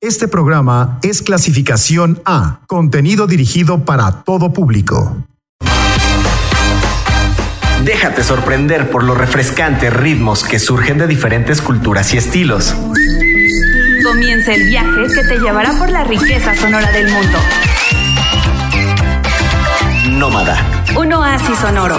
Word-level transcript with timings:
Este 0.00 0.28
programa 0.28 1.00
es 1.02 1.22
clasificación 1.22 2.22
A, 2.24 2.60
contenido 2.68 3.26
dirigido 3.26 3.84
para 3.84 4.22
todo 4.22 4.52
público. 4.52 5.26
Déjate 7.84 8.22
sorprender 8.22 8.92
por 8.92 9.02
los 9.02 9.18
refrescantes 9.18 9.92
ritmos 9.92 10.44
que 10.44 10.60
surgen 10.60 10.98
de 10.98 11.08
diferentes 11.08 11.60
culturas 11.60 12.14
y 12.14 12.18
estilos. 12.18 12.76
Comienza 14.04 14.54
el 14.54 14.68
viaje 14.68 15.12
que 15.12 15.24
te 15.24 15.40
llevará 15.40 15.76
por 15.76 15.90
la 15.90 16.04
riqueza 16.04 16.54
sonora 16.54 16.92
del 16.92 17.10
mundo. 17.10 17.38
Nómada. 20.10 20.64
Un 20.96 21.12
oasis 21.12 21.58
sonoro. 21.58 21.98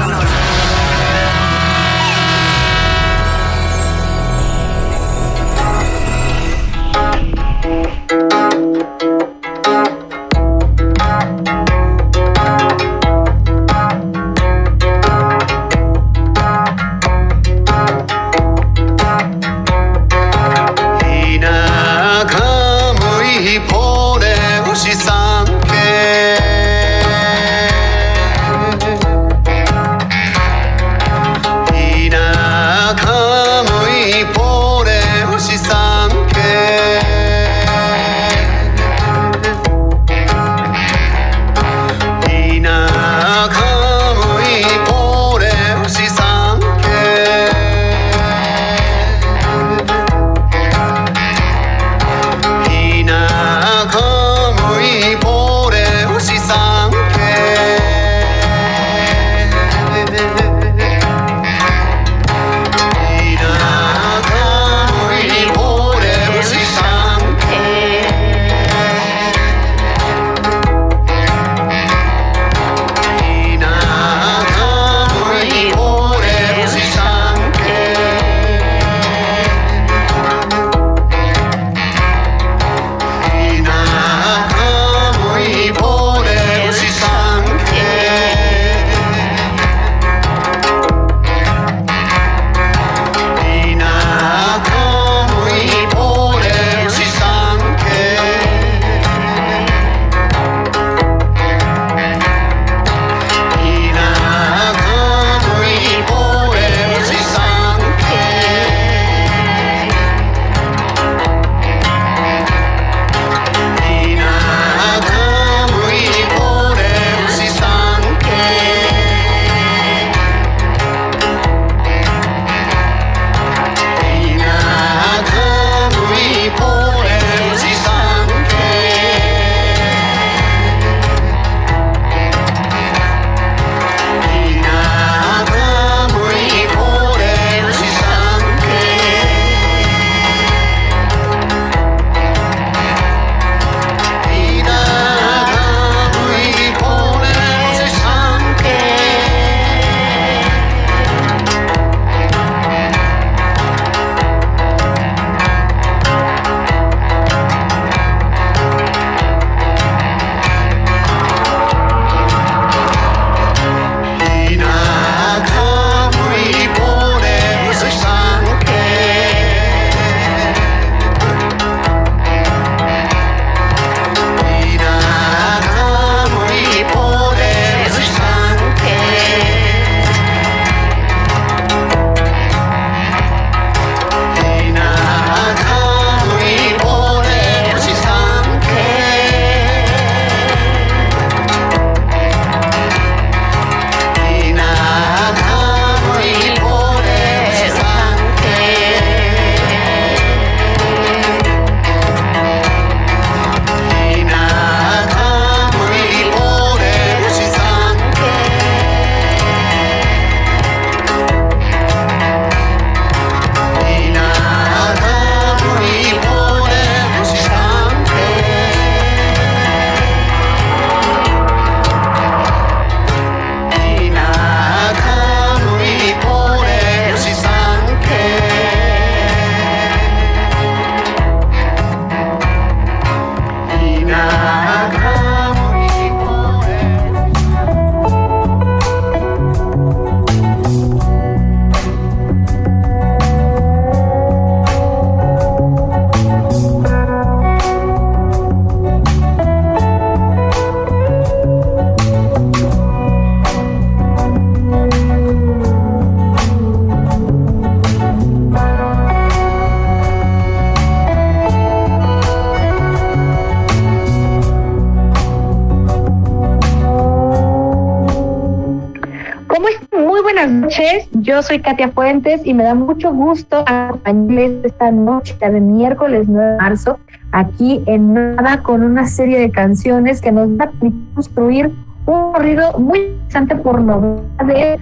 Soy 271.42 271.60
Katia 271.60 271.90
Fuentes 271.90 272.42
y 272.46 272.54
me 272.54 272.64
da 272.64 272.76
mucho 272.76 273.14
gusto 273.14 273.64
acompañarles 273.66 274.66
esta 274.66 274.92
noche 274.92 275.36
de 275.40 275.62
miércoles 275.62 276.28
9 276.28 276.52
de 276.52 276.58
marzo 276.58 277.00
aquí 277.32 277.82
en 277.86 278.14
nada 278.14 278.62
con 278.62 278.84
una 278.84 279.06
serie 279.06 279.40
de 279.40 279.50
canciones 279.50 280.20
que 280.20 280.34
nos 280.34 280.50
va 280.50 280.66
a 280.66 280.72
construir 281.16 281.68
un 282.06 282.34
corrido 282.34 282.78
muy 282.78 283.00
interesante 283.00 283.56
por 283.56 283.82
novedades 283.82 284.82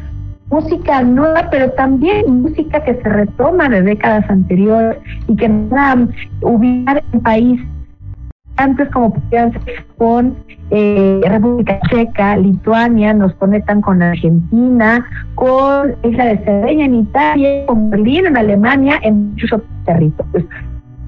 música 0.50 1.04
nueva, 1.04 1.48
pero 1.52 1.72
también 1.72 2.42
música 2.42 2.84
que 2.84 2.96
se 2.96 3.10
retoma 3.10 3.70
de 3.70 3.82
décadas 3.82 4.28
anteriores 4.30 4.98
y 5.28 5.36
que 5.36 5.50
nos 5.50 5.72
va 5.72 5.92
a 5.92 6.08
ubicar 6.42 7.04
en 7.14 7.22
países 7.22 7.66
antes 8.58 8.90
como 8.90 9.14
podrían 9.14 9.54
ser 9.54 9.76
Japón, 9.88 10.36
eh, 10.72 11.22
República 11.24 11.80
Checa, 11.90 12.36
Lituania, 12.38 13.14
nos 13.14 13.34
conectan 13.36 13.82
con 13.82 14.02
Argentina, 14.02 15.06
con 15.36 15.96
Isla 16.04 16.26
de 16.26 16.38
Cerdeña 16.40 16.86
en 16.86 16.96
Italia, 16.96 17.66
con 17.68 17.90
Berlín 17.90 18.26
en 18.26 18.38
Alemania, 18.38 19.00
en 19.04 19.32
muchos 19.32 19.54
otros 19.54 19.70
territorios. 19.86 20.46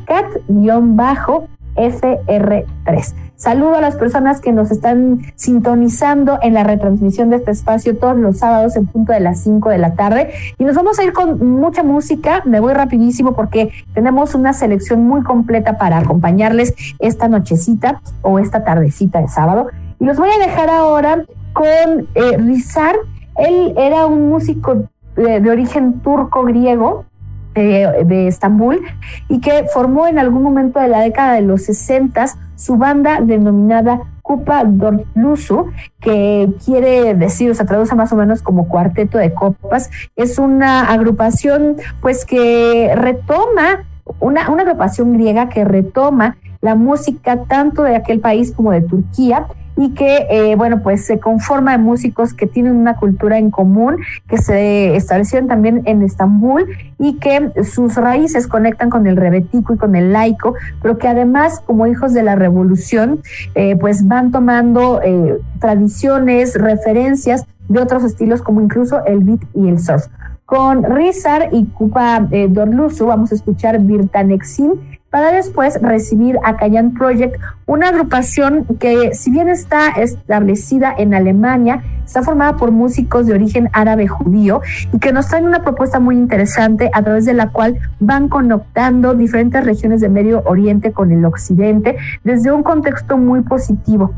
cat-fr3. 1.76 3.14
Saludo 3.36 3.76
a 3.76 3.82
las 3.82 3.96
personas 3.96 4.40
que 4.40 4.52
nos 4.52 4.70
están 4.70 5.22
sintonizando 5.36 6.38
en 6.44 6.54
la 6.54 6.64
retransmisión 6.64 7.32
de 7.32 7.38
este 7.38 7.50
espacio 7.52 7.98
todos 7.98 8.16
los 8.16 8.38
sábados 8.38 8.76
en 8.76 8.86
punto 8.86 9.14
de 9.14 9.20
las 9.20 9.42
5 9.42 9.70
de 9.70 9.80
la 9.80 9.96
tarde. 9.96 10.32
Y 10.60 10.64
nos 10.64 10.76
vamos 10.76 11.00
a 11.00 11.04
ir 11.04 11.12
con 11.12 11.60
mucha 11.60 11.82
música. 11.82 12.44
Me 12.46 12.60
voy 12.60 12.74
rapidísimo 12.74 13.34
porque 13.34 13.72
tenemos 13.96 14.36
una 14.36 14.54
selección 14.54 15.08
muy 15.08 15.24
completa 15.24 15.80
para 15.80 15.98
acompañarles 15.98 16.76
esta 17.00 17.28
nochecita 17.28 18.02
o 18.22 18.38
esta 18.38 18.64
tardecita 18.64 19.20
de 19.20 19.28
sábado. 19.28 19.68
Y 20.00 20.06
los 20.06 20.18
voy 20.18 20.30
a 20.30 20.38
dejar 20.46 20.70
ahora 20.70 21.26
con 21.54 22.08
eh, 22.14 22.38
Rizar. 22.38 22.96
Él 23.38 23.74
era 23.76 24.06
un 24.06 24.30
músico 24.30 24.84
de 25.16 25.50
origen 25.50 26.00
turco-griego 26.02 27.06
de 27.54 28.28
Estambul 28.28 28.82
y 29.28 29.42
que 29.42 29.66
formó 29.74 30.08
en 30.08 30.20
algún 30.20 30.44
momento 30.44 30.80
de 30.80 30.88
la 30.88 31.02
década 31.02 31.34
de 31.34 31.42
los 31.42 31.64
60 31.64 32.26
su 32.56 32.78
banda 32.78 33.20
denominada 33.22 34.02
Kupa 34.22 34.64
Dorlusu, 34.64 35.72
que 36.00 36.50
quiere 36.64 37.16
decir, 37.16 37.52
o 37.52 37.54
se 37.54 37.66
traduce 37.66 37.96
más 37.96 38.14
o 38.14 38.16
menos 38.16 38.42
como 38.42 38.68
cuarteto 38.68 39.18
de 39.18 39.34
copas. 39.34 39.90
Es 40.16 40.38
una 40.38 40.84
agrupación 40.92 41.78
pues 42.02 42.24
que 42.24 42.94
retoma, 42.96 43.84
una, 44.20 44.50
una 44.50 44.62
agrupación 44.62 45.14
griega 45.14 45.50
que 45.50 45.66
retoma 45.66 46.38
la 46.62 46.76
música 46.76 47.44
tanto 47.46 47.84
de 47.84 47.96
aquel 47.96 48.20
país 48.20 48.54
como 48.54 48.72
de 48.72 48.82
Turquía 48.82 49.48
y 49.78 49.94
que, 49.94 50.28
eh, 50.30 50.56
bueno, 50.56 50.82
pues 50.84 51.06
se 51.06 51.20
conforma 51.20 51.72
de 51.72 51.78
músicos 51.78 52.34
que 52.34 52.48
tienen 52.48 52.76
una 52.76 52.96
cultura 52.96 53.38
en 53.38 53.52
común, 53.52 53.98
que 54.28 54.38
se 54.38 54.96
establecieron 54.96 55.48
también 55.48 55.82
en 55.86 56.02
Estambul 56.02 56.66
y 57.00 57.18
que 57.18 57.52
sus 57.64 57.96
raíces 57.96 58.48
conectan 58.48 58.90
con 58.90 59.08
el 59.08 59.16
rebetico 59.16 59.74
y 59.74 59.78
con 59.78 59.96
el 59.96 60.14
laico, 60.14 60.56
pero 60.82 60.98
que 60.98 61.08
además, 61.08 61.62
como 61.66 61.88
hijos 61.88 62.14
de 62.14 62.24
la 62.24 62.36
revolución, 62.36 63.22
eh, 63.56 63.76
pues 63.76 64.08
van 64.08 64.32
tomando 64.32 65.02
eh, 65.04 65.40
tradiciones, 65.60 66.56
referencias 66.56 67.46
de 67.70 67.80
otros 67.80 68.04
estilos 68.04 68.42
como 68.42 68.62
incluso 68.62 69.06
el 69.06 69.20
beat 69.20 69.42
y 69.54 69.68
el 69.68 69.80
surf. 69.80 70.08
Con 70.46 70.84
Rizar 70.84 71.48
y 71.54 71.66
Kupa 71.68 72.28
Dorlusu 72.50 73.06
vamos 73.06 73.32
a 73.32 73.36
escuchar 73.36 73.80
Virtanexin, 73.80 74.74
para 75.12 75.34
después 75.34 75.80
recibir 75.82 76.40
a 76.44 76.56
Kayan 76.56 76.94
Project, 76.94 77.36
una 77.68 77.90
agrupación 77.90 78.66
que 78.80 79.14
si 79.14 79.30
bien 79.30 79.50
está 79.50 79.90
establecida 79.90 80.96
en 80.98 81.14
Alemania, 81.14 81.84
está 82.06 82.24
formada 82.24 82.56
por 82.56 82.72
músicos 82.72 83.28
de 83.28 83.34
origen 83.34 83.70
árabe 83.74 84.08
judío 84.08 84.62
y 84.94 85.00
que 85.00 85.12
nos 85.12 85.28
traen 85.28 85.46
una 85.46 85.64
propuesta 85.64 86.00
muy 86.00 86.16
interesante 86.16 86.90
a 86.94 87.04
través 87.04 87.26
de 87.26 87.34
la 87.34 87.50
cual 87.50 87.78
van 88.00 88.30
conectando 88.30 89.14
diferentes 89.14 89.64
regiones 89.66 90.00
de 90.00 90.08
Medio 90.08 90.44
Oriente 90.46 90.94
con 90.94 91.12
el 91.12 91.26
Occidente 91.26 91.98
desde 92.24 92.54
un 92.54 92.64
contexto 92.64 93.18
muy 93.18 93.42
positivo 93.42 94.14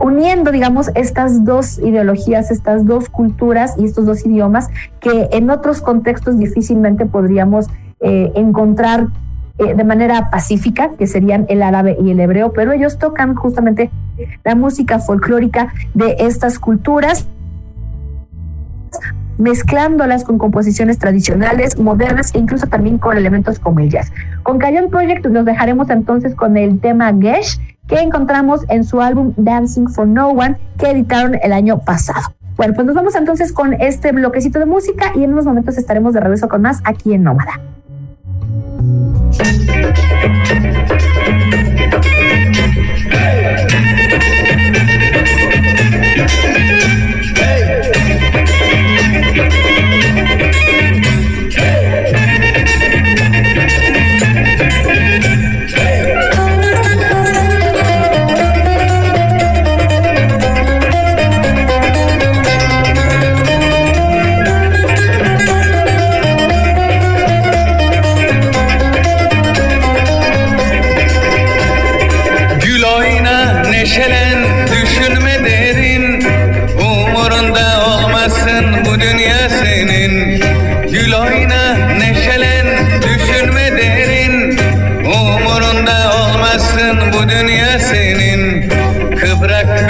uniendo, 0.00 0.50
digamos, 0.50 0.90
estas 0.94 1.44
dos 1.44 1.78
ideologías, 1.78 2.50
estas 2.50 2.84
dos 2.84 3.08
culturas 3.08 3.76
y 3.78 3.84
estos 3.84 4.04
dos 4.04 4.26
idiomas 4.26 4.68
que 5.00 5.28
en 5.32 5.48
otros 5.48 5.80
contextos 5.80 6.38
difícilmente 6.38 7.06
podríamos 7.06 7.68
eh, 8.00 8.32
encontrar 8.34 9.08
eh, 9.58 9.74
de 9.74 9.84
manera 9.84 10.30
pacífica, 10.30 10.90
que 10.98 11.06
serían 11.06 11.46
el 11.48 11.62
árabe 11.62 11.96
y 12.00 12.10
el 12.10 12.20
hebreo, 12.20 12.52
pero 12.52 12.72
ellos 12.72 12.98
tocan 12.98 13.34
justamente 13.34 13.90
la 14.44 14.54
música 14.54 14.98
folclórica 14.98 15.72
de 15.94 16.16
estas 16.20 16.58
culturas 16.58 17.26
mezclándolas 19.38 20.24
con 20.24 20.38
composiciones 20.38 20.98
tradicionales, 20.98 21.78
modernas 21.78 22.34
e 22.34 22.38
incluso 22.38 22.66
también 22.66 22.98
con 22.98 23.16
elementos 23.16 23.58
como 23.58 23.80
el 23.80 23.90
jazz. 23.90 24.12
Con 24.42 24.58
Cayon 24.58 24.90
Project 24.90 25.26
nos 25.26 25.44
dejaremos 25.44 25.90
entonces 25.90 26.34
con 26.34 26.56
el 26.56 26.80
tema 26.80 27.12
Gesh 27.18 27.58
que 27.88 27.98
encontramos 28.00 28.60
en 28.68 28.84
su 28.84 29.00
álbum 29.00 29.32
Dancing 29.36 29.88
for 29.88 30.06
No 30.06 30.28
One 30.28 30.56
que 30.78 30.90
editaron 30.90 31.36
el 31.42 31.52
año 31.52 31.78
pasado. 31.80 32.34
Bueno, 32.56 32.74
pues 32.74 32.86
nos 32.86 32.94
vamos 32.94 33.16
entonces 33.16 33.52
con 33.52 33.72
este 33.74 34.12
bloquecito 34.12 34.58
de 34.58 34.66
música 34.66 35.12
y 35.14 35.24
en 35.24 35.32
unos 35.32 35.46
momentos 35.46 35.78
estaremos 35.78 36.14
de 36.14 36.20
regreso 36.20 36.48
con 36.48 36.62
más 36.62 36.80
aquí 36.84 37.12
en 37.14 37.22
Nómada. 37.22 37.60
Hey! 39.34 39.92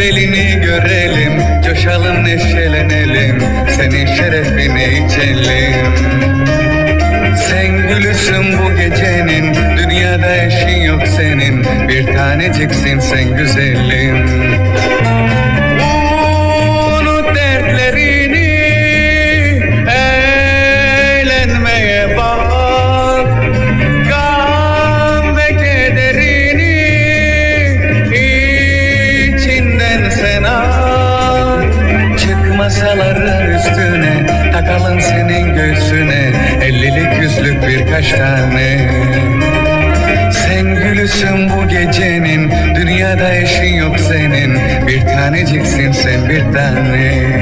Belini 0.02 0.60
görelim 0.60 1.32
Coşalım 1.68 2.24
neşelenelim. 2.24 3.38
Senin 3.76 4.06
şerefine 4.06 5.06
içelim. 5.06 5.86
Sen 7.36 7.88
gülüsün 7.88 8.58
bu 8.58 8.76
gecenin 8.76 9.54
Dünyada 9.76 10.36
eşin 10.36 10.82
yok 10.82 11.02
senin. 11.16 11.64
Bir 11.88 12.06
taneciksin 12.06 12.98
sen 12.98 13.36
güzelim 13.36 14.26
Çıkmasaların 32.82 33.50
üstüne 33.50 34.26
takalım 34.52 35.00
senin 35.00 35.54
göğsüne. 35.54 36.32
Ellilik 36.62 37.20
yüzlük 37.20 37.68
birkaç 37.68 38.12
tane. 38.12 38.90
Sen 40.32 40.74
gülüsün 40.74 41.50
bu 41.50 41.68
gecenin 41.68 42.52
Dünyada 42.74 43.34
eşin 43.34 43.74
yok 43.74 44.00
senin. 44.00 44.58
Bir 44.86 45.00
taneciksin 45.00 45.92
sen 45.92 46.28
bir 46.28 46.52
tane 46.52 47.41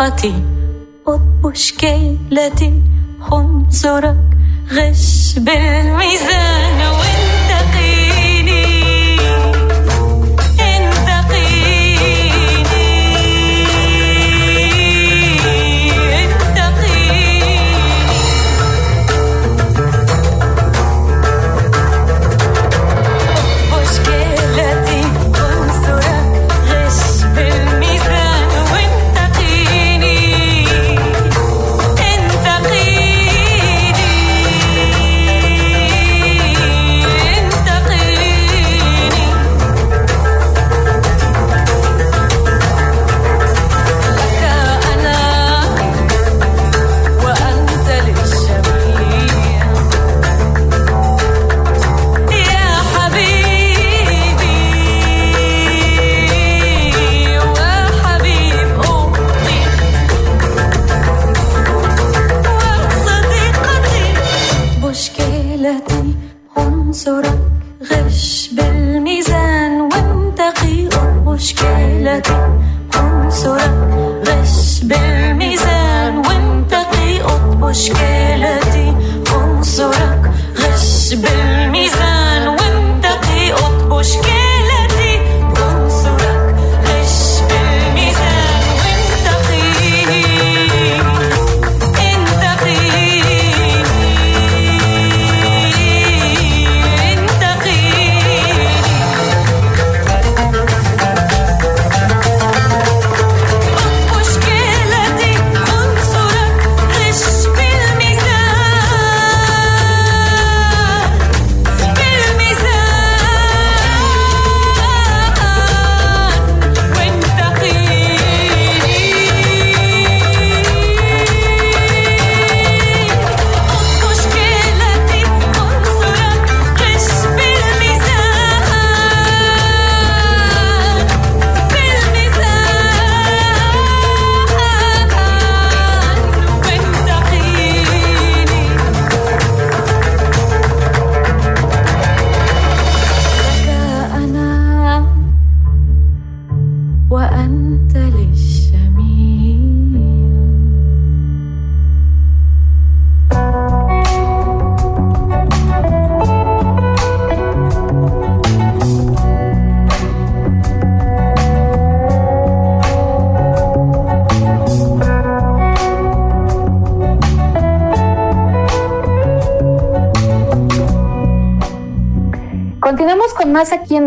وصديقتي 0.00 0.34
قطب 1.06 1.46
مشكلتي 1.46 2.82
خنصرك 3.20 4.16
غش 4.72 5.34
بالميزان. 5.38 6.99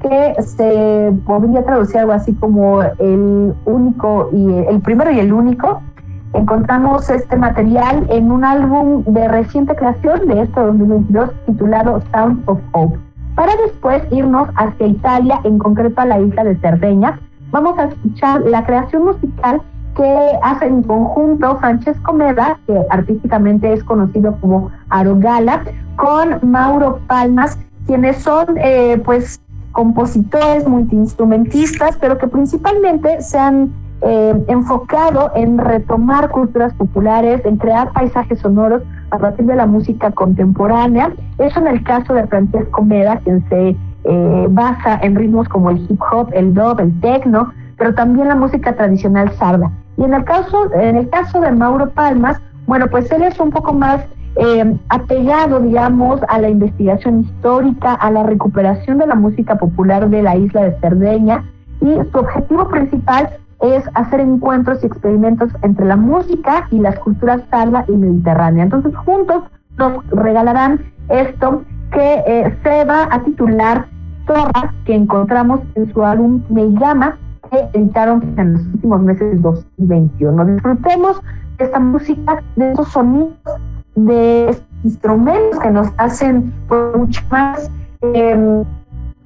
que 0.00 0.42
se 0.42 1.12
podría 1.26 1.62
traducir 1.62 1.98
algo 1.98 2.12
así 2.12 2.34
como 2.34 2.80
el 2.82 3.54
único 3.66 4.30
y 4.32 4.50
el 4.66 4.80
primero 4.80 5.10
y 5.10 5.20
el 5.20 5.30
único. 5.30 5.82
Encontramos 6.32 7.10
este 7.10 7.36
material 7.36 8.06
en 8.08 8.32
un 8.32 8.44
álbum 8.44 9.04
de 9.04 9.28
reciente 9.28 9.76
creación 9.76 10.26
de 10.26 10.42
este 10.42 10.58
2022 10.58 11.30
titulado 11.44 12.00
Sound 12.12 12.42
of 12.46 12.58
Hope. 12.72 12.98
Para 13.34 13.52
después 13.66 14.02
irnos 14.10 14.48
hacia 14.56 14.86
Italia, 14.86 15.40
en 15.44 15.58
concreto 15.58 16.00
a 16.00 16.06
la 16.06 16.18
isla 16.18 16.44
de 16.44 16.56
Cerdeña, 16.56 17.20
vamos 17.50 17.78
a 17.78 17.84
escuchar 17.84 18.40
la 18.40 18.64
creación 18.64 19.04
musical 19.04 19.60
que 19.96 20.38
hace 20.42 20.66
en 20.66 20.82
conjunto 20.82 21.56
Francesco 21.58 22.12
Meda, 22.12 22.58
que 22.66 22.80
artísticamente 22.90 23.72
es 23.72 23.84
conocido 23.84 24.36
como 24.40 24.70
Arogala, 24.88 25.64
con 25.96 26.38
Mauro 26.50 27.00
Palmas, 27.06 27.58
quienes 27.86 28.18
son 28.18 28.56
eh, 28.56 29.00
pues 29.04 29.40
compositores, 29.72 30.66
multiinstrumentistas, 30.66 31.96
pero 31.96 32.18
que 32.18 32.28
principalmente 32.28 33.20
se 33.20 33.38
han 33.38 33.72
eh, 34.02 34.44
enfocado 34.48 35.30
en 35.34 35.58
retomar 35.58 36.30
culturas 36.30 36.72
populares, 36.74 37.44
en 37.44 37.56
crear 37.56 37.92
paisajes 37.92 38.38
sonoros 38.40 38.82
a 39.10 39.18
partir 39.18 39.46
de 39.46 39.56
la 39.56 39.66
música 39.66 40.10
contemporánea. 40.10 41.12
Eso 41.38 41.60
en 41.60 41.66
el 41.66 41.84
caso 41.84 42.14
de 42.14 42.26
Francesco 42.26 42.82
Meda, 42.82 43.18
quien 43.18 43.46
se 43.48 43.76
eh, 44.04 44.46
basa 44.48 44.98
en 45.02 45.16
ritmos 45.16 45.48
como 45.48 45.70
el 45.70 45.78
hip 45.88 46.00
hop, 46.10 46.30
el 46.32 46.54
dub, 46.54 46.80
el 46.80 46.98
techno, 47.00 47.52
pero 47.80 47.94
también 47.94 48.28
la 48.28 48.34
música 48.34 48.74
tradicional 48.74 49.32
sarda. 49.38 49.72
Y 49.96 50.04
en 50.04 50.12
el 50.12 50.22
caso, 50.24 50.70
en 50.74 50.96
el 50.96 51.08
caso 51.08 51.40
de 51.40 51.50
Mauro 51.50 51.88
Palmas, 51.88 52.38
bueno, 52.66 52.86
pues 52.90 53.10
él 53.10 53.22
es 53.22 53.40
un 53.40 53.50
poco 53.50 53.72
más 53.72 54.04
eh, 54.36 54.76
apegado, 54.90 55.60
digamos, 55.60 56.20
a 56.28 56.38
la 56.42 56.50
investigación 56.50 57.20
histórica, 57.20 57.94
a 57.94 58.10
la 58.10 58.22
recuperación 58.22 58.98
de 58.98 59.06
la 59.06 59.14
música 59.14 59.56
popular 59.56 60.10
de 60.10 60.22
la 60.22 60.36
isla 60.36 60.64
de 60.64 60.78
Cerdeña, 60.80 61.42
y 61.80 61.94
su 62.12 62.18
objetivo 62.18 62.68
principal 62.68 63.30
es 63.62 63.82
hacer 63.94 64.20
encuentros 64.20 64.82
y 64.82 64.86
experimentos 64.86 65.50
entre 65.62 65.86
la 65.86 65.96
música 65.96 66.68
y 66.70 66.80
las 66.80 66.98
culturas 66.98 67.40
sarda 67.50 67.86
y 67.88 67.92
mediterránea. 67.92 68.64
Entonces, 68.64 68.94
juntos 68.94 69.44
nos 69.78 70.06
regalarán 70.10 70.80
esto 71.08 71.62
que 71.92 72.22
eh, 72.26 72.54
se 72.62 72.84
va 72.84 73.08
a 73.10 73.22
titular 73.22 73.86
Torra, 74.26 74.74
que 74.84 74.94
encontramos 74.94 75.60
en 75.76 75.90
su 75.94 76.04
álbum 76.04 76.42
Me 76.50 76.70
Llama, 76.78 77.16
editaron 77.52 78.34
en 78.36 78.54
los 78.54 78.62
últimos 78.66 79.02
meses 79.02 79.30
del 79.30 79.42
2021. 79.42 80.44
Disfrutemos 80.46 81.20
de 81.58 81.64
esta 81.64 81.80
música, 81.80 82.42
de 82.56 82.72
esos 82.72 82.88
sonidos 82.88 83.34
de 83.94 84.56
instrumentos 84.84 85.58
que 85.60 85.70
nos 85.70 85.88
hacen 85.98 86.52
pues, 86.68 86.96
mucho 86.96 87.20
más, 87.30 87.70
eh, 88.02 88.64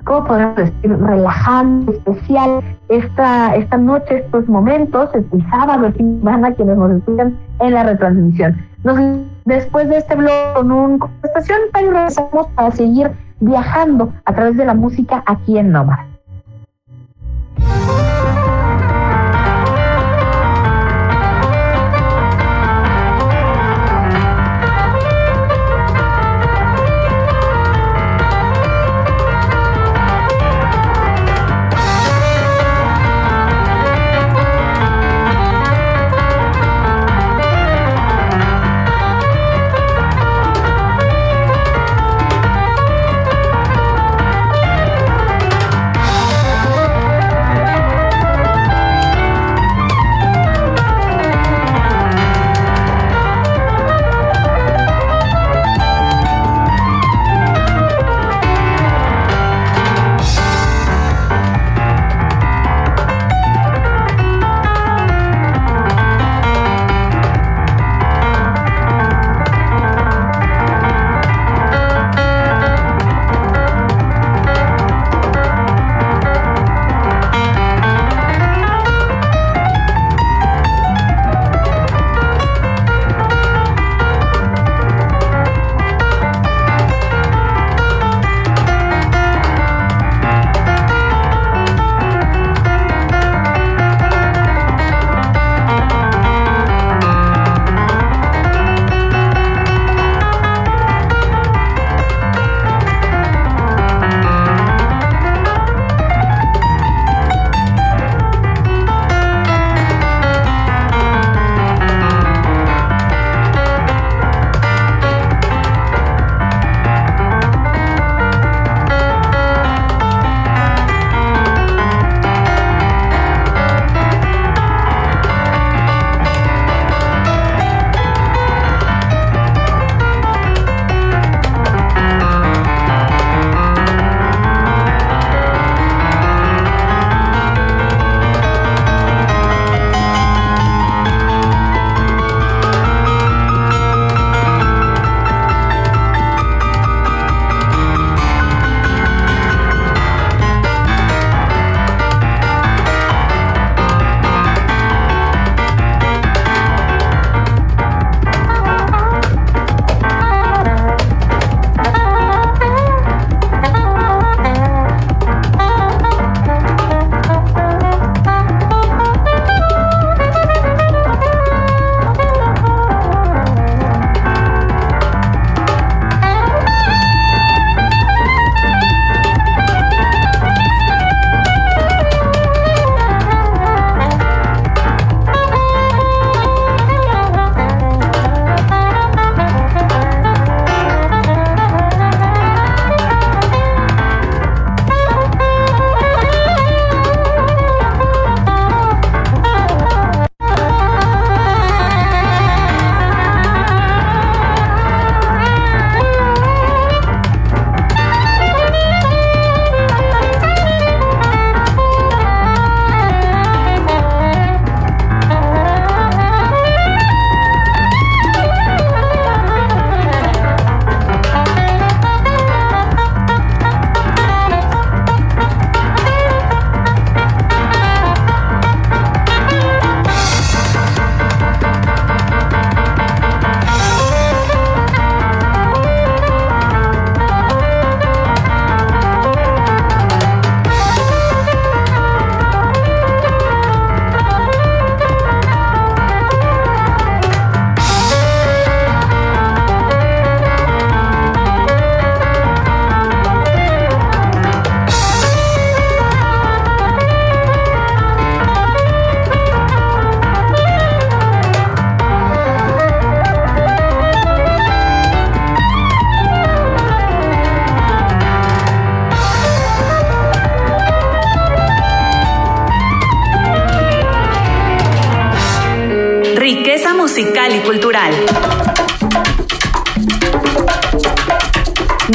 ¿cómo 0.05 0.27
podemos 0.27 0.57
decir? 0.57 0.99
Relajante, 0.99 1.93
especial 1.93 2.61
esta, 2.89 3.55
esta 3.57 3.77
noche, 3.77 4.19
estos 4.19 4.49
momentos, 4.49 5.11
el 5.15 5.51
sábado, 5.51 5.87
el 5.87 5.95
fin 5.95 6.15
de 6.15 6.19
semana, 6.21 6.53
quienes 6.53 6.77
nos 6.77 6.93
escuchan 6.93 7.39
en 7.61 7.75
la 7.75 7.85
retransmisión. 7.85 8.57
Después 9.45 9.89
de 9.89 9.99
este 9.99 10.15
blog 10.15 10.55
con 10.55 10.73
una 10.73 10.99
conversación, 10.99 11.59
pero 11.73 11.91
regresamos 11.91 12.47
para 12.55 12.71
seguir 12.71 13.11
viajando 13.41 14.13
a 14.25 14.35
través 14.35 14.57
de 14.57 14.65
la 14.65 14.75
música 14.75 15.23
aquí 15.27 15.59
en 15.59 15.73
Nómada. 15.73 16.07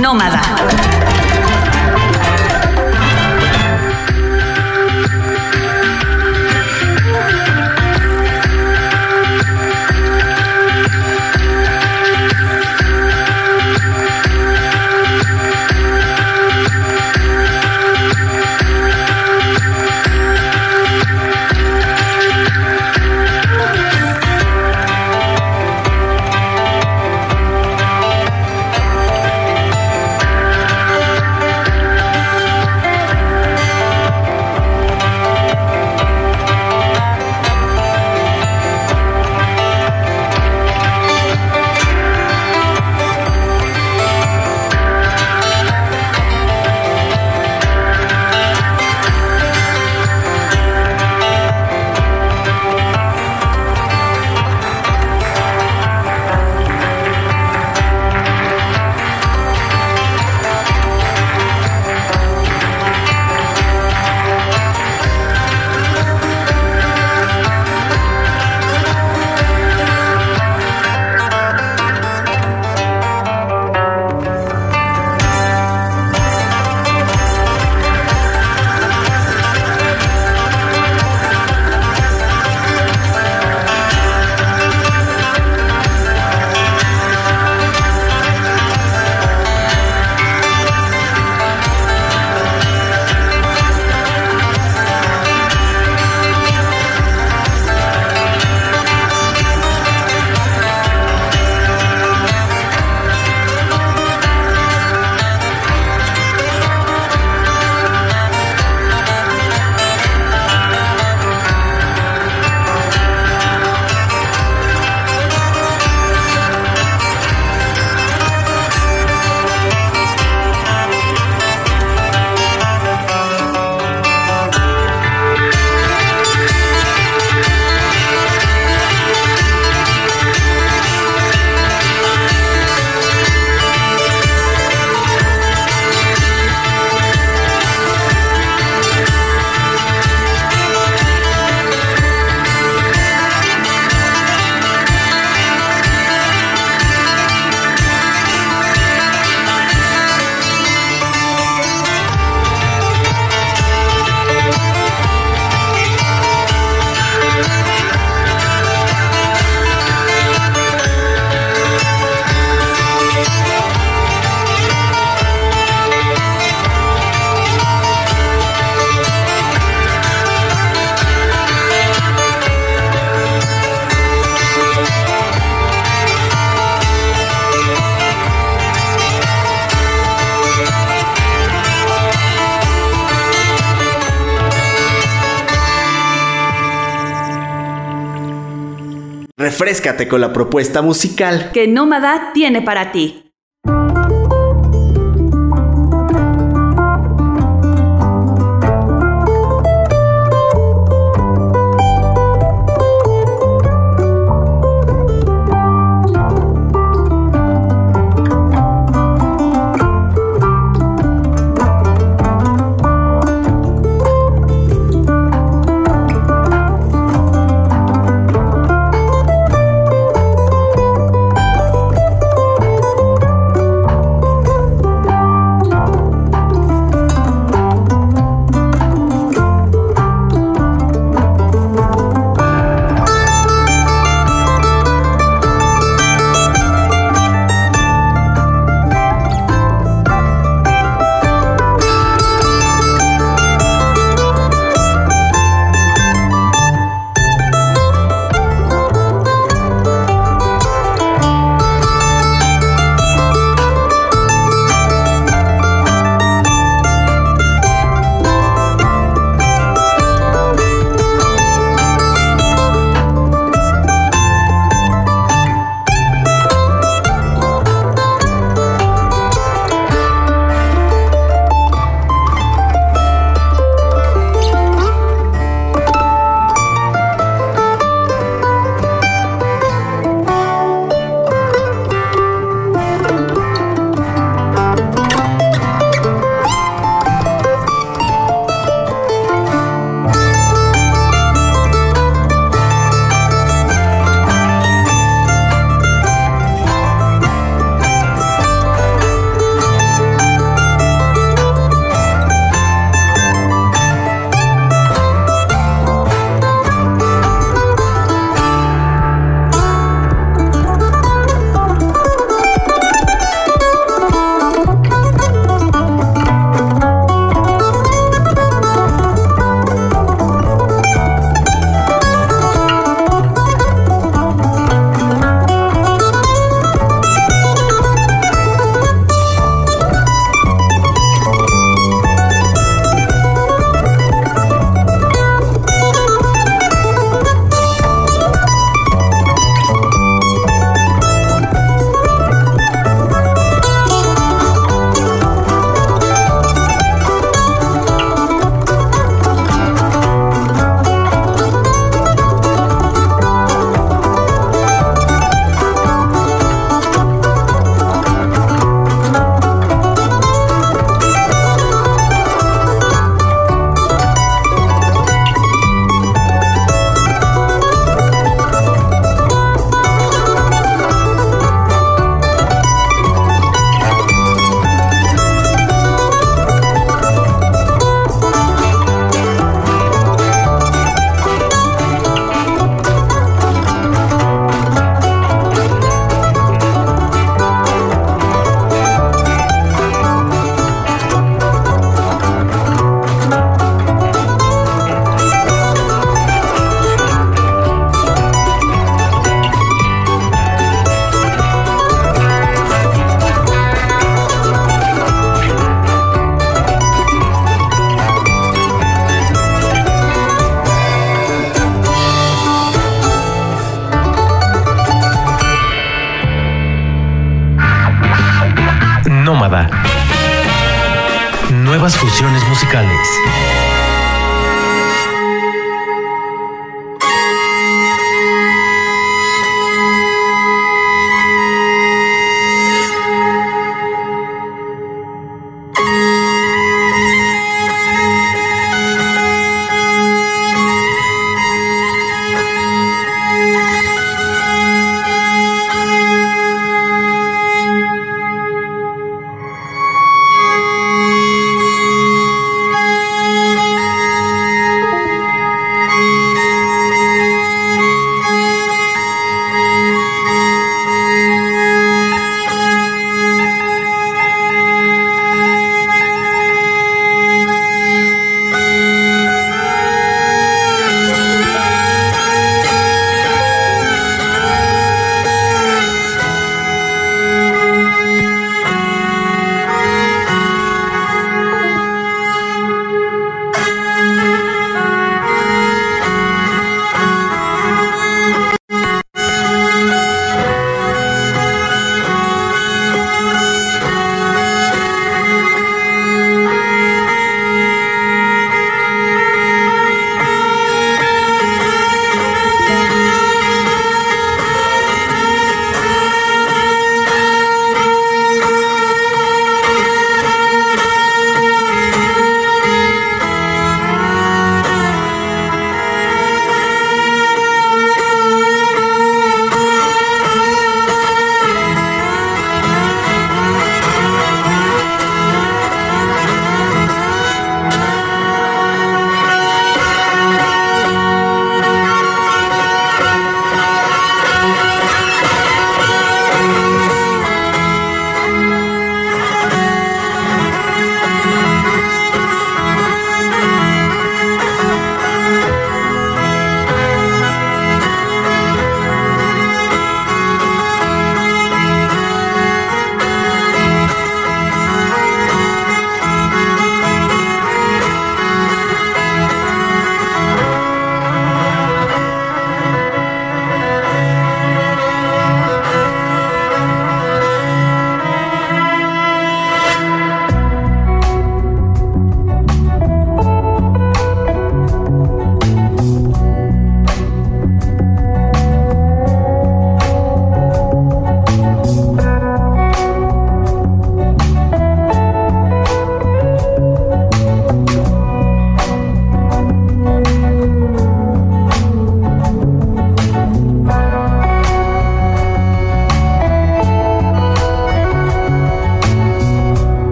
Nómada. 0.00 0.95
Refrescate 189.46 190.08
con 190.08 190.20
la 190.20 190.32
propuesta 190.32 190.82
musical. 190.82 191.52
que 191.52 191.68
Nómada 191.68 192.32
tiene 192.34 192.62
para 192.62 192.90
ti. 192.90 193.25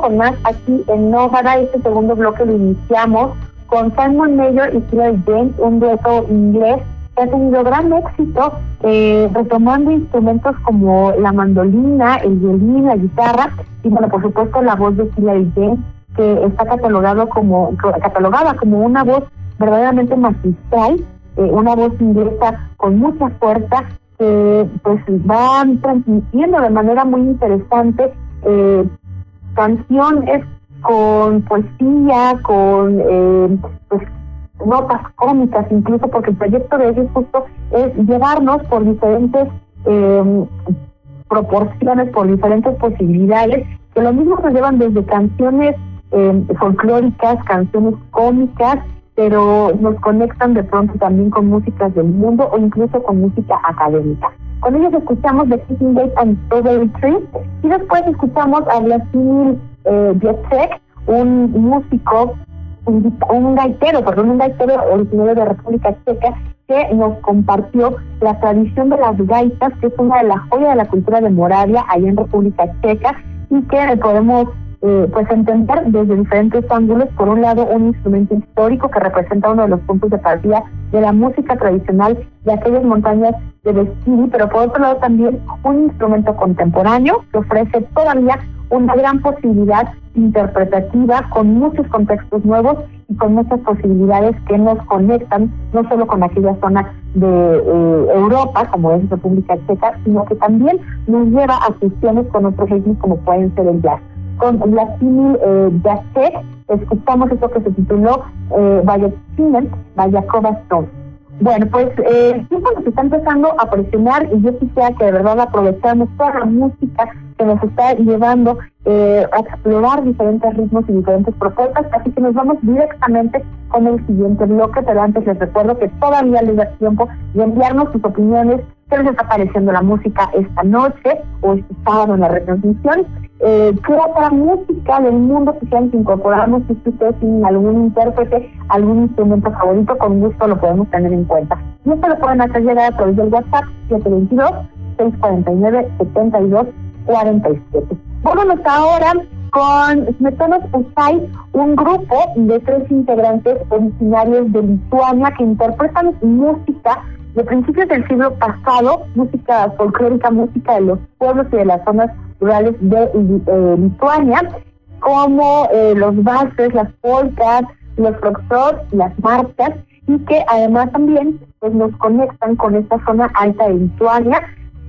Con 0.00 0.16
más 0.16 0.32
aquí 0.44 0.82
en 0.88 1.10
Nóvada. 1.10 1.58
Este 1.58 1.80
segundo 1.82 2.16
bloque 2.16 2.44
lo 2.44 2.52
iniciamos 2.52 3.32
con 3.66 3.92
Simon 3.94 4.36
Mayer 4.36 4.74
y 4.74 4.94
Hilary 4.94 5.22
James, 5.26 5.52
un 5.58 5.78
dueto 5.78 6.26
inglés 6.28 6.82
que 7.14 7.22
ha 7.22 7.26
tenido 7.26 7.62
gran 7.62 7.92
éxito 7.92 8.52
eh, 8.82 9.30
retomando 9.32 9.90
instrumentos 9.90 10.56
como 10.64 11.12
la 11.12 11.32
mandolina, 11.32 12.16
el 12.16 12.36
violín, 12.36 12.86
la 12.86 12.96
guitarra 12.96 13.50
y 13.82 13.88
bueno, 13.88 14.08
por 14.08 14.22
supuesto 14.22 14.62
la 14.62 14.74
voz 14.74 14.96
de 14.96 15.08
Hilary 15.16 15.52
James 15.54 15.78
que 16.16 16.44
está 16.44 16.64
catalogado 16.66 17.28
como 17.28 17.76
catalogada 17.76 18.54
como 18.54 18.80
una 18.80 19.04
voz 19.04 19.24
verdaderamente 19.58 20.16
magistral, 20.16 21.04
eh, 21.36 21.42
una 21.42 21.76
voz 21.76 21.92
inglesa 22.00 22.70
con 22.76 22.98
mucha 22.98 23.28
fuerza 23.38 23.84
que 24.18 24.66
pues 24.82 25.00
van 25.24 25.80
transmitiendo 25.80 26.60
de 26.60 26.70
manera 26.70 27.04
muy 27.04 27.20
interesante 27.20 28.12
eh, 28.42 28.88
canciones 29.54 30.44
con 30.82 31.42
poesía, 31.42 32.38
con 32.42 33.00
eh, 33.00 33.58
pues 33.88 34.02
notas 34.64 35.00
cómicas 35.16 35.66
incluso 35.70 36.06
porque 36.08 36.30
el 36.30 36.36
proyecto 36.36 36.78
de 36.78 36.90
ellos 36.90 37.06
justo 37.12 37.46
es 37.72 37.94
llevarnos 38.06 38.62
por 38.64 38.84
diferentes 38.84 39.48
eh, 39.86 40.46
proporciones, 41.28 42.10
por 42.10 42.30
diferentes 42.30 42.74
posibilidades, 42.76 43.66
que 43.94 44.02
lo 44.02 44.12
mismo 44.12 44.36
nos 44.36 44.52
llevan 44.52 44.78
desde 44.78 45.04
canciones 45.04 45.76
eh, 46.12 46.44
folclóricas, 46.58 47.42
canciones 47.44 47.94
cómicas, 48.10 48.78
pero 49.14 49.72
nos 49.80 49.94
conectan 50.00 50.54
de 50.54 50.64
pronto 50.64 50.94
también 50.98 51.30
con 51.30 51.46
músicas 51.46 51.94
del 51.94 52.06
mundo 52.06 52.48
o 52.52 52.58
incluso 52.58 53.02
con 53.02 53.20
música 53.20 53.58
académica. 53.64 54.30
Con 54.60 54.76
ellos 54.76 54.92
escuchamos 54.94 55.48
The 55.48 55.60
Kissing 55.62 55.94
Gate 55.94 56.12
and 56.16 56.38
Strawberry 56.46 56.88
Tree. 57.00 57.18
Y 57.62 57.68
después 57.68 58.02
escuchamos 58.06 58.62
a 58.68 58.80
Vladimir 58.80 59.58
eh, 59.84 60.14
un 61.06 61.50
músico, 61.52 62.34
un, 62.84 63.18
un 63.30 63.54
gaitero, 63.54 64.04
perdón, 64.04 64.30
un 64.30 64.38
gaitero 64.38 64.74
originario 64.92 65.34
de 65.34 65.44
República 65.44 65.94
Checa 66.04 66.34
que 66.68 66.94
nos 66.94 67.18
compartió 67.18 67.96
la 68.20 68.38
tradición 68.38 68.90
de 68.90 68.96
las 68.98 69.16
gaitas, 69.26 69.72
que 69.80 69.88
es 69.88 69.92
una 69.98 70.18
de 70.18 70.28
las 70.28 70.38
joyas 70.50 70.68
de 70.70 70.76
la 70.76 70.88
cultura 70.88 71.20
de 71.20 71.30
Moravia, 71.30 71.84
allá 71.88 72.08
en 72.08 72.16
República 72.16 72.70
Checa, 72.80 73.16
y 73.50 73.60
que 73.62 73.96
podemos 73.96 74.50
eh, 74.82 75.08
pues 75.12 75.30
entender 75.30 75.82
desde 75.86 76.16
diferentes 76.16 76.64
ángulos, 76.70 77.08
por 77.16 77.28
un 77.28 77.42
lado 77.42 77.66
un 77.66 77.88
instrumento 77.88 78.34
histórico 78.34 78.90
que 78.90 78.98
representa 78.98 79.50
uno 79.50 79.62
de 79.62 79.68
los 79.68 79.80
puntos 79.80 80.08
de 80.10 80.16
partida 80.18 80.62
de 80.90 81.00
la 81.02 81.12
música 81.12 81.54
tradicional 81.56 82.18
de 82.44 82.52
aquellas 82.52 82.82
montañas 82.82 83.34
de 83.62 83.72
Vestini, 83.72 84.28
pero 84.28 84.48
por 84.48 84.68
otro 84.68 84.80
lado 84.80 84.96
también 84.96 85.38
un 85.64 85.84
instrumento 85.84 86.34
contemporáneo 86.34 87.24
que 87.30 87.38
ofrece 87.38 87.82
todavía 87.94 88.38
una 88.70 88.94
gran 88.94 89.20
posibilidad 89.20 89.86
interpretativa 90.14 91.28
con 91.30 91.54
muchos 91.58 91.86
contextos 91.88 92.42
nuevos 92.44 92.78
y 93.08 93.16
con 93.16 93.34
muchas 93.34 93.60
posibilidades 93.60 94.34
que 94.48 94.56
nos 94.56 94.78
conectan 94.86 95.52
no 95.74 95.86
solo 95.88 96.06
con 96.06 96.22
aquella 96.22 96.56
zona 96.60 96.90
de 97.14 97.26
eh, 97.26 98.06
Europa 98.14 98.66
como 98.70 98.92
es 98.92 99.10
República 99.10 99.58
Checa, 99.66 99.92
sino 100.04 100.24
que 100.24 100.36
también 100.36 100.78
nos 101.06 101.26
lleva 101.28 101.56
a 101.56 101.72
cuestiones 101.78 102.26
con 102.28 102.46
otros 102.46 102.70
ritmos 102.70 102.96
como 102.98 103.16
pueden 103.18 103.54
ser 103.54 103.66
el 103.66 103.82
jazz 103.82 104.00
con 104.40 104.58
Vladimir 104.58 105.38
eh, 105.42 105.70
Jacek, 105.84 106.34
escuchamos 106.68 107.30
esto 107.30 107.48
que 107.50 107.60
se 107.60 107.70
tituló 107.70 108.24
eh, 108.56 108.82
Vaya 108.84 109.10
Vayakova 109.94 110.50
Stone. 110.64 110.88
Bueno, 111.40 111.66
pues 111.70 111.86
eh, 111.98 112.32
el 112.34 112.48
tiempo 112.48 112.70
nos 112.76 112.86
está 112.86 113.00
empezando 113.00 113.54
a 113.58 113.70
presionar 113.70 114.28
y 114.30 114.42
yo 114.42 114.58
quisiera 114.58 114.92
que 114.92 115.04
de 115.06 115.12
verdad 115.12 115.40
aprovechamos 115.40 116.08
toda 116.18 116.38
la 116.40 116.44
música 116.44 117.08
que 117.38 117.44
nos 117.46 117.62
está 117.62 117.94
llevando 117.94 118.58
eh, 118.84 119.26
a 119.32 119.38
explorar 119.40 120.04
diferentes 120.04 120.54
ritmos 120.54 120.84
y 120.88 120.92
diferentes 120.92 121.34
propuestas, 121.36 121.86
así 121.92 122.10
que 122.10 122.20
nos 122.20 122.34
vamos 122.34 122.58
directamente 122.60 123.42
con 123.68 123.86
el 123.86 124.06
siguiente 124.06 124.44
bloque, 124.44 124.82
pero 124.82 125.00
antes 125.00 125.24
les 125.24 125.38
recuerdo 125.38 125.78
que 125.78 125.88
todavía 125.88 126.42
les 126.42 126.56
da 126.56 126.66
tiempo 126.78 127.08
de 127.32 127.42
enviarnos 127.42 127.90
sus 127.92 128.04
opiniones, 128.04 128.60
qué 128.90 128.98
les 128.98 129.06
está 129.06 129.28
pareciendo 129.28 129.72
la 129.72 129.82
música 129.82 130.30
esta 130.34 130.62
noche 130.64 131.22
o 131.40 131.54
este 131.54 131.74
sábado 131.84 132.14
en 132.14 132.20
la 132.20 132.28
retransmisión, 132.28 133.06
eh, 133.40 133.74
qué 133.86 133.94
otra 133.94 134.30
música 134.30 135.00
del 135.00 135.14
mundo 135.14 135.56
quisieran 135.58 135.90
que 135.90 135.96
incorporamos, 135.96 136.62
si 136.66 136.90
ustedes 136.90 137.18
tienen 137.20 137.44
algún 137.44 137.84
intérprete, 137.84 138.52
algún 138.68 139.04
instrumento 139.04 139.50
favorito, 139.52 139.96
con 139.96 140.20
gusto 140.20 140.46
lo 140.46 140.60
podemos 140.60 140.90
tener 140.90 141.12
en 141.12 141.24
cuenta. 141.24 141.58
Y 141.84 141.92
esto 141.92 142.08
lo 142.08 142.18
pueden 142.18 142.42
hacer 142.42 142.62
llegar 142.62 142.92
a 142.92 142.96
través 142.96 143.16
del 143.16 143.28
WhatsApp 143.28 143.64
722 143.88 144.50
649 144.98 145.88
72 145.98 146.66
47. 147.06 147.96
Vámonos 148.22 148.60
ahora 148.66 149.12
con 149.50 150.14
Smetonos 150.16 150.62
Usai, 150.72 151.28
un 151.52 151.74
grupo 151.74 152.32
de 152.36 152.60
tres 152.60 152.90
integrantes 152.90 153.56
originarios 153.70 154.52
de 154.52 154.62
Lituania 154.62 155.32
que 155.36 155.44
interpretan 155.44 156.14
música 156.20 157.02
de 157.34 157.44
principios 157.44 157.88
del 157.88 158.06
siglo 158.08 158.34
pasado, 158.34 159.06
música 159.14 159.70
folclórica, 159.76 160.30
música 160.30 160.74
de 160.74 160.80
los 160.82 160.98
pueblos 161.18 161.46
y 161.52 161.56
de 161.56 161.64
las 161.64 161.84
zonas 161.84 162.10
rurales 162.40 162.74
de 162.80 163.02
eh, 163.02 163.76
Lituania, 163.78 164.40
como 165.00 165.68
eh, 165.72 165.94
los 165.96 166.22
valses, 166.22 166.74
las 166.74 166.90
polcas, 167.00 167.62
los 167.96 168.16
foxtrot, 168.20 168.92
las 168.92 169.16
marchas, 169.20 169.74
y 170.06 170.18
que 170.20 170.44
además 170.48 170.90
también 170.92 171.38
pues, 171.60 171.72
nos 171.72 171.94
conectan 171.96 172.56
con 172.56 172.74
esta 172.74 173.02
zona 173.04 173.30
alta 173.34 173.68
de 173.68 173.74
Lituania, 173.74 174.42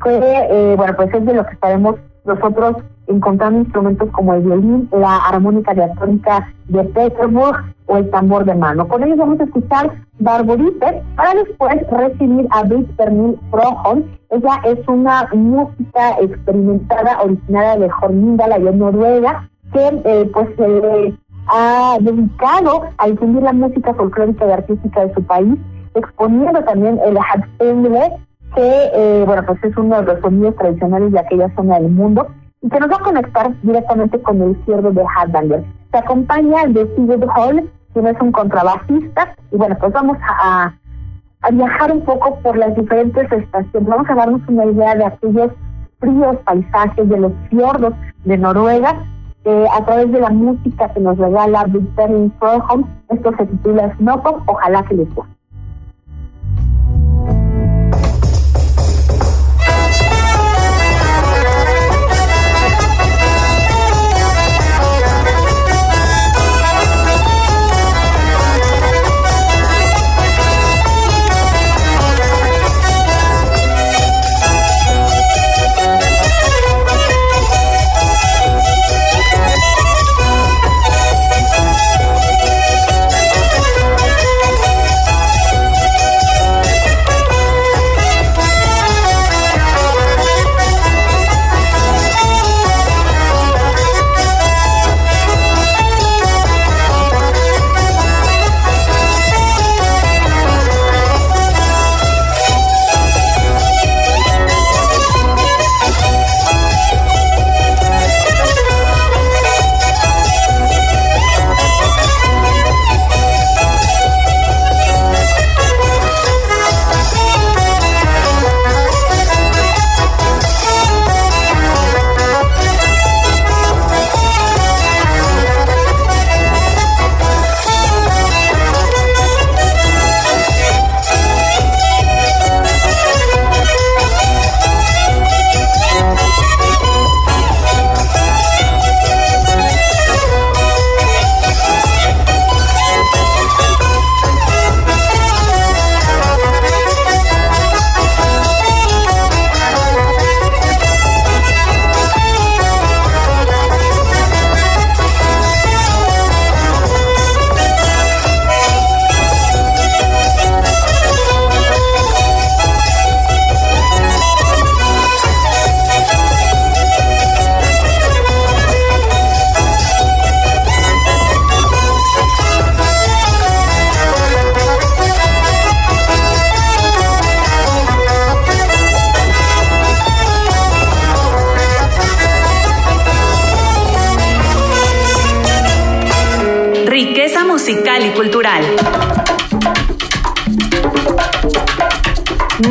que 0.03 0.17
eh, 0.17 0.75
bueno 0.75 0.95
pues 0.95 1.13
es 1.13 1.25
de 1.25 1.33
lo 1.33 1.45
que 1.45 1.53
estaremos 1.53 1.95
nosotros 2.25 2.77
encontrando 3.11 3.59
instrumentos 3.59 4.09
como 4.11 4.33
el 4.33 4.41
violín, 4.41 4.89
la 4.91 5.17
armónica 5.17 5.73
diatónica 5.73 6.47
de 6.67 6.83
Petersburg 6.85 7.73
o 7.85 7.97
el 7.97 8.09
tambor 8.09 8.45
de 8.45 8.55
mano. 8.55 8.87
Con 8.87 9.03
ellos 9.03 9.17
vamos 9.17 9.39
a 9.39 9.43
escuchar 9.43 9.91
Barborite 10.19 11.03
para 11.15 11.33
después 11.33 11.75
recibir 11.89 12.47
a 12.51 12.63
Britt 12.63 12.89
Pernil 12.95 13.37
Frohon. 13.49 14.05
Ella 14.29 14.61
es 14.65 14.87
una 14.87 15.27
música 15.33 16.17
experimentada 16.21 17.21
originaria 17.21 17.77
de 17.77 17.91
Hornindal, 18.01 18.53
allá 18.53 18.69
en 18.69 18.79
Noruega, 18.79 19.49
que 19.73 20.01
eh, 20.05 20.29
pues 20.33 20.47
se 20.55 21.13
ha 21.47 21.97
dedicado 21.99 22.83
a 22.97 23.07
difundir 23.07 23.43
la 23.43 23.53
música 23.53 23.93
folclórica 23.93 24.47
y 24.47 24.51
artística 24.51 25.05
de 25.05 25.13
su 25.13 25.23
país, 25.23 25.57
exponiendo 25.95 26.63
también 26.63 26.99
el 27.05 27.17
Hadsengle, 27.17 28.13
que 28.55 28.91
eh, 28.93 29.23
bueno 29.25 29.43
pues 29.45 29.63
es 29.63 29.75
uno 29.75 30.01
de 30.01 30.13
los 30.13 30.21
sonidos 30.21 30.55
tradicionales 30.55 31.11
de 31.11 31.19
aquella 31.19 31.53
zona 31.55 31.79
del 31.79 31.91
mundo 31.91 32.27
y 32.61 32.69
que 32.69 32.79
nos 32.79 32.91
va 32.91 32.95
a 32.95 33.03
conectar 33.03 33.51
directamente 33.63 34.21
con 34.21 34.41
el 34.41 34.55
ciervo 34.65 34.91
de 34.91 35.03
Hardanger. 35.15 35.63
Se 35.91 35.97
acompaña 35.97 36.63
de 36.67 36.87
Sigurd 36.95 37.27
Hall, 37.35 37.69
quien 37.93 38.07
es 38.07 38.21
un 38.21 38.31
contrabajista, 38.31 39.35
y 39.51 39.57
bueno, 39.57 39.75
pues 39.79 39.91
vamos 39.91 40.17
a, 40.21 40.73
viajar 41.51 41.91
un 41.91 42.01
poco 42.01 42.37
por 42.43 42.55
las 42.55 42.75
diferentes 42.75 43.31
estaciones. 43.31 43.89
Vamos 43.89 44.07
a 44.09 44.15
darnos 44.15 44.41
una 44.47 44.65
idea 44.65 44.95
de 44.95 45.05
aquellos 45.05 45.51
fríos 45.99 46.37
paisajes, 46.45 47.09
de 47.09 47.17
los 47.17 47.33
fiordos 47.49 47.93
de 48.25 48.37
Noruega, 48.37 48.95
eh, 49.45 49.65
a 49.73 49.83
través 49.83 50.11
de 50.11 50.19
la 50.19 50.29
música 50.29 50.89
que 50.89 50.99
nos 50.99 51.17
regala 51.17 51.63
Victoria 51.63 52.29
Froholm. 52.37 52.85
Esto 53.09 53.31
se 53.37 53.47
titula 53.47 53.95
Snowpop, 53.97 54.47
ojalá 54.47 54.83
que 54.83 54.93
les 54.93 55.15
guste. 55.15 55.40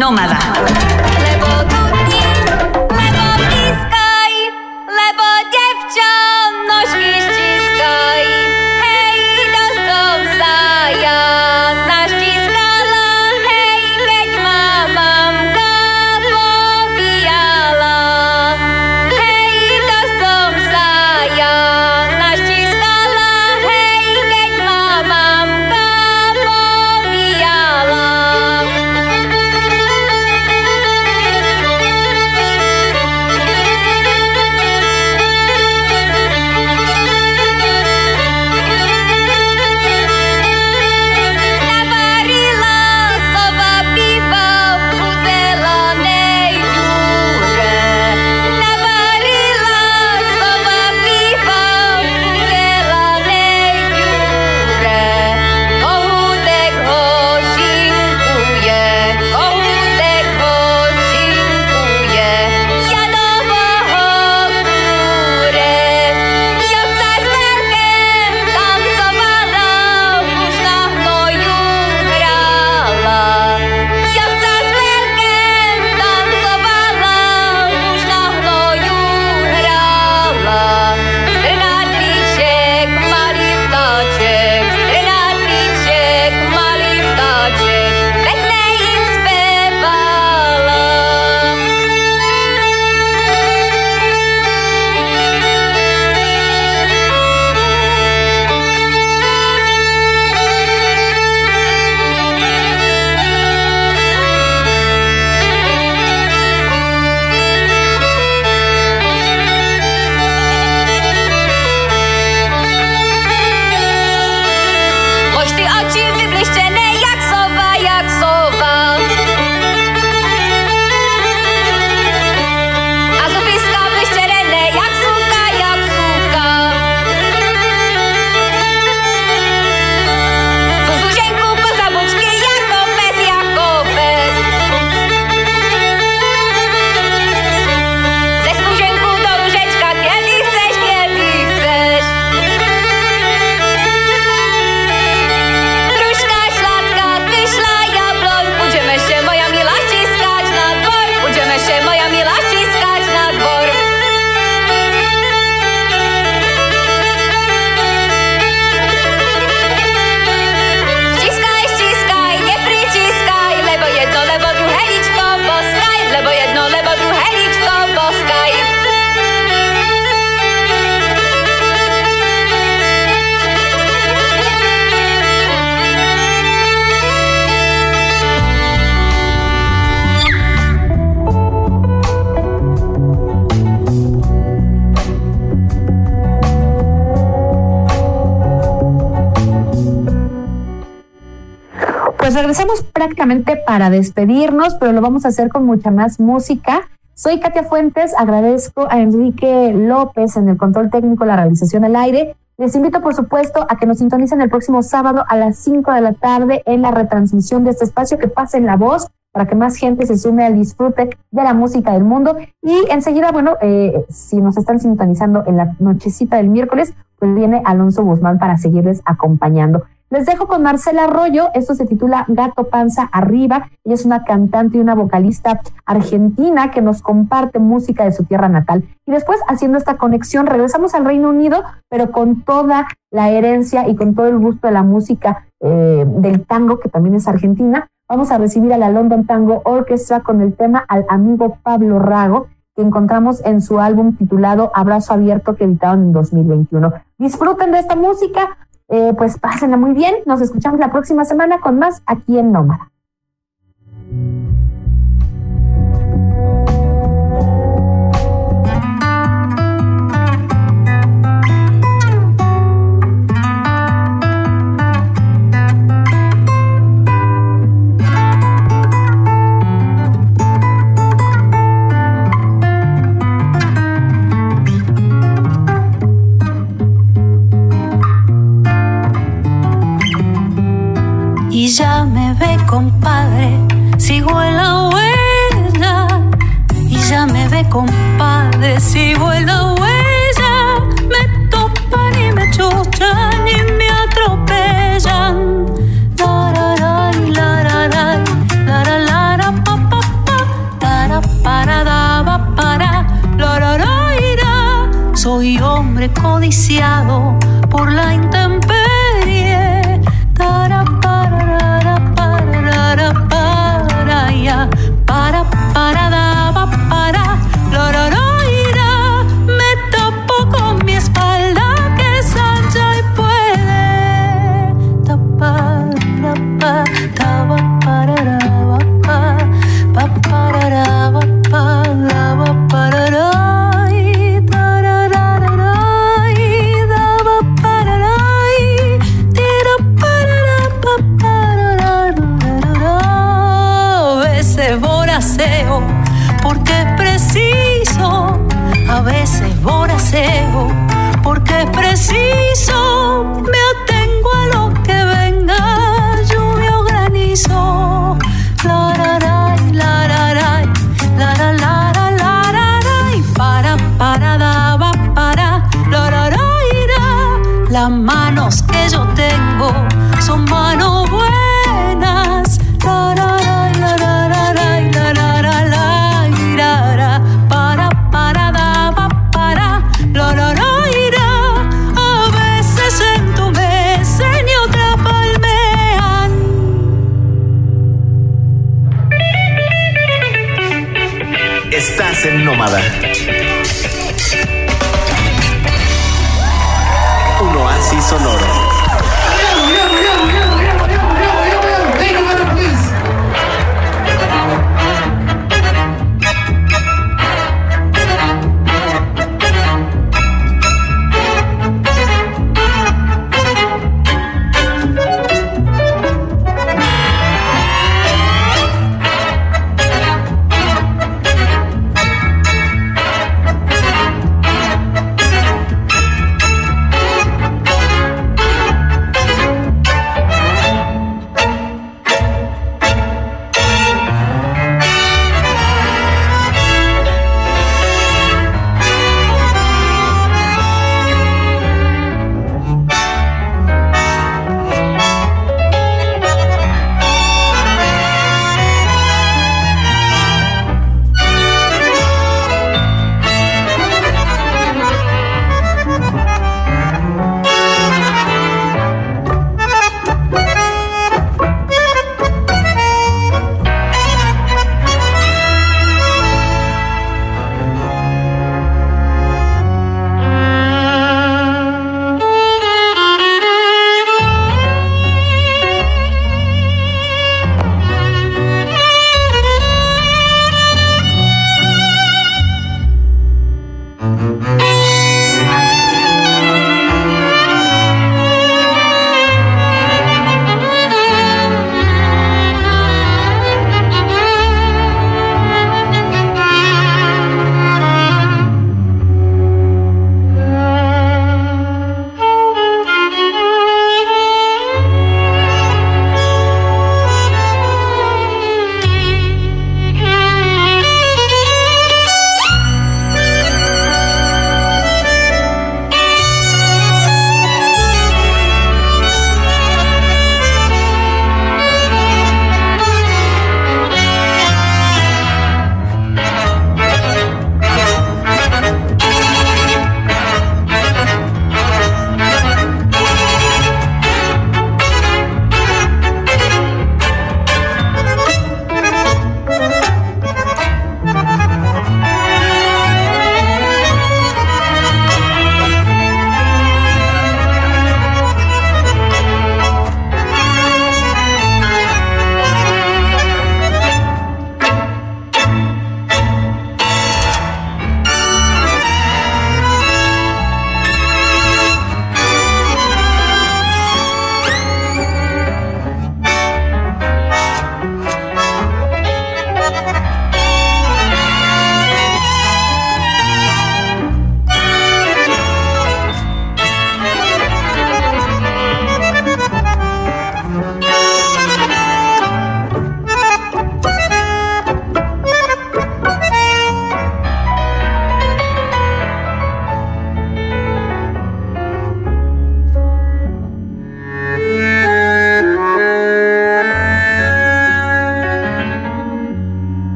Nómada. 0.00 0.89
Pues 192.30 192.38
regresamos 192.38 192.84
prácticamente 192.84 193.56
para 193.56 193.90
despedirnos, 193.90 194.76
pero 194.76 194.92
lo 194.92 195.00
vamos 195.00 195.24
a 195.24 195.30
hacer 195.30 195.48
con 195.48 195.66
mucha 195.66 195.90
más 195.90 196.20
música. 196.20 196.82
Soy 197.12 197.40
Katia 197.40 197.64
Fuentes, 197.64 198.14
agradezco 198.16 198.86
a 198.88 199.00
Enrique 199.00 199.72
López 199.74 200.36
en 200.36 200.48
el 200.48 200.56
control 200.56 200.90
técnico, 200.90 201.24
la 201.24 201.34
realización 201.34 201.84
al 201.84 201.96
aire. 201.96 202.36
Les 202.56 202.76
invito, 202.76 203.02
por 203.02 203.16
supuesto, 203.16 203.66
a 203.68 203.76
que 203.78 203.84
nos 203.84 203.98
sintonicen 203.98 204.40
el 204.40 204.48
próximo 204.48 204.84
sábado 204.84 205.24
a 205.26 205.34
las 205.34 205.58
5 205.58 205.92
de 205.92 206.00
la 206.02 206.12
tarde 206.12 206.62
en 206.66 206.82
la 206.82 206.92
retransmisión 206.92 207.64
de 207.64 207.70
este 207.70 207.82
espacio, 207.82 208.16
que 208.16 208.28
pasen 208.28 208.64
la 208.64 208.76
voz 208.76 209.08
para 209.32 209.48
que 209.48 209.56
más 209.56 209.74
gente 209.74 210.06
se 210.06 210.16
sume 210.16 210.46
al 210.46 210.54
disfrute 210.54 211.10
de 211.32 211.42
la 211.42 211.52
música 211.52 211.94
del 211.94 212.04
mundo. 212.04 212.36
Y 212.62 212.84
enseguida, 212.90 213.32
bueno, 213.32 213.56
eh, 213.60 214.04
si 214.08 214.40
nos 214.40 214.56
están 214.56 214.78
sintonizando 214.78 215.42
en 215.48 215.56
la 215.56 215.74
nochecita 215.80 216.36
del 216.36 216.48
miércoles, 216.48 216.94
pues 217.18 217.34
viene 217.34 217.60
Alonso 217.64 218.04
Guzmán 218.04 218.38
para 218.38 218.56
seguirles 218.56 219.02
acompañando. 219.04 219.82
Les 220.12 220.26
dejo 220.26 220.48
con 220.48 220.64
Marcela 220.64 221.04
Arroyo, 221.04 221.50
esto 221.54 221.76
se 221.76 221.86
titula 221.86 222.24
Gato 222.26 222.64
Panza 222.64 223.08
Arriba, 223.12 223.70
ella 223.84 223.94
es 223.94 224.04
una 224.04 224.24
cantante 224.24 224.76
y 224.76 224.80
una 224.80 224.96
vocalista 224.96 225.60
argentina 225.86 226.72
que 226.72 226.82
nos 226.82 227.00
comparte 227.00 227.60
música 227.60 228.02
de 228.02 228.10
su 228.10 228.24
tierra 228.24 228.48
natal. 228.48 228.82
Y 229.06 229.12
después, 229.12 229.38
haciendo 229.46 229.78
esta 229.78 229.98
conexión, 229.98 230.46
regresamos 230.46 230.96
al 230.96 231.04
Reino 231.04 231.28
Unido, 231.28 231.62
pero 231.88 232.10
con 232.10 232.42
toda 232.42 232.88
la 233.12 233.30
herencia 233.30 233.86
y 233.86 233.94
con 233.94 234.16
todo 234.16 234.26
el 234.26 234.38
gusto 234.38 234.66
de 234.66 234.72
la 234.72 234.82
música 234.82 235.46
eh, 235.60 236.04
del 236.04 236.44
tango, 236.44 236.80
que 236.80 236.88
también 236.88 237.14
es 237.14 237.28
argentina. 237.28 237.86
Vamos 238.08 238.32
a 238.32 238.38
recibir 238.38 238.72
a 238.72 238.78
la 238.78 238.90
London 238.90 239.26
Tango 239.26 239.62
Orchestra 239.64 240.24
con 240.24 240.40
el 240.40 240.56
tema 240.56 240.84
al 240.88 241.06
amigo 241.08 241.58
Pablo 241.62 242.00
Rago, 242.00 242.48
que 242.74 242.82
encontramos 242.82 243.44
en 243.44 243.62
su 243.62 243.78
álbum 243.78 244.16
titulado 244.16 244.72
Abrazo 244.74 245.12
Abierto, 245.12 245.54
que 245.54 245.62
editaron 245.62 246.02
en 246.02 246.12
2021. 246.12 246.94
Disfruten 247.16 247.70
de 247.70 247.78
esta 247.78 247.94
música, 247.94 248.56
eh, 248.90 249.14
pues 249.16 249.38
pásenla 249.38 249.76
muy 249.76 249.92
bien. 249.92 250.16
Nos 250.26 250.40
escuchamos 250.40 250.80
la 250.80 250.90
próxima 250.90 251.24
semana 251.24 251.60
con 251.60 251.78
más 251.78 252.02
aquí 252.06 252.38
en 252.38 252.52
Nómada. 252.52 252.90
Sigo 284.20 284.42
en 284.42 284.56
la 284.56 284.88
huella. 284.88 286.06
Y 286.88 286.96
ya 287.08 287.26
me 287.26 287.48
ve, 287.48 287.66
compadre, 287.70 288.78
sigo 288.78 289.32
en 289.32 289.46
la 289.46 289.64
huella. 289.64 289.79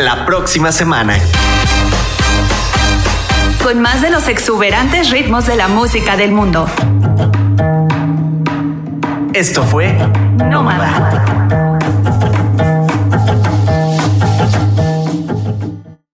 La 0.00 0.24
próxima 0.24 0.70
semana. 0.70 1.18
Con 3.60 3.80
más 3.80 4.02
de 4.02 4.10
los 4.10 4.28
exuberantes 4.28 5.10
ritmos 5.10 5.46
de 5.46 5.56
la 5.56 5.66
música 5.66 6.16
del 6.16 6.30
mundo. 6.30 6.68
Esto 9.32 9.64
fue 9.64 9.92
Nómada. 10.36 11.23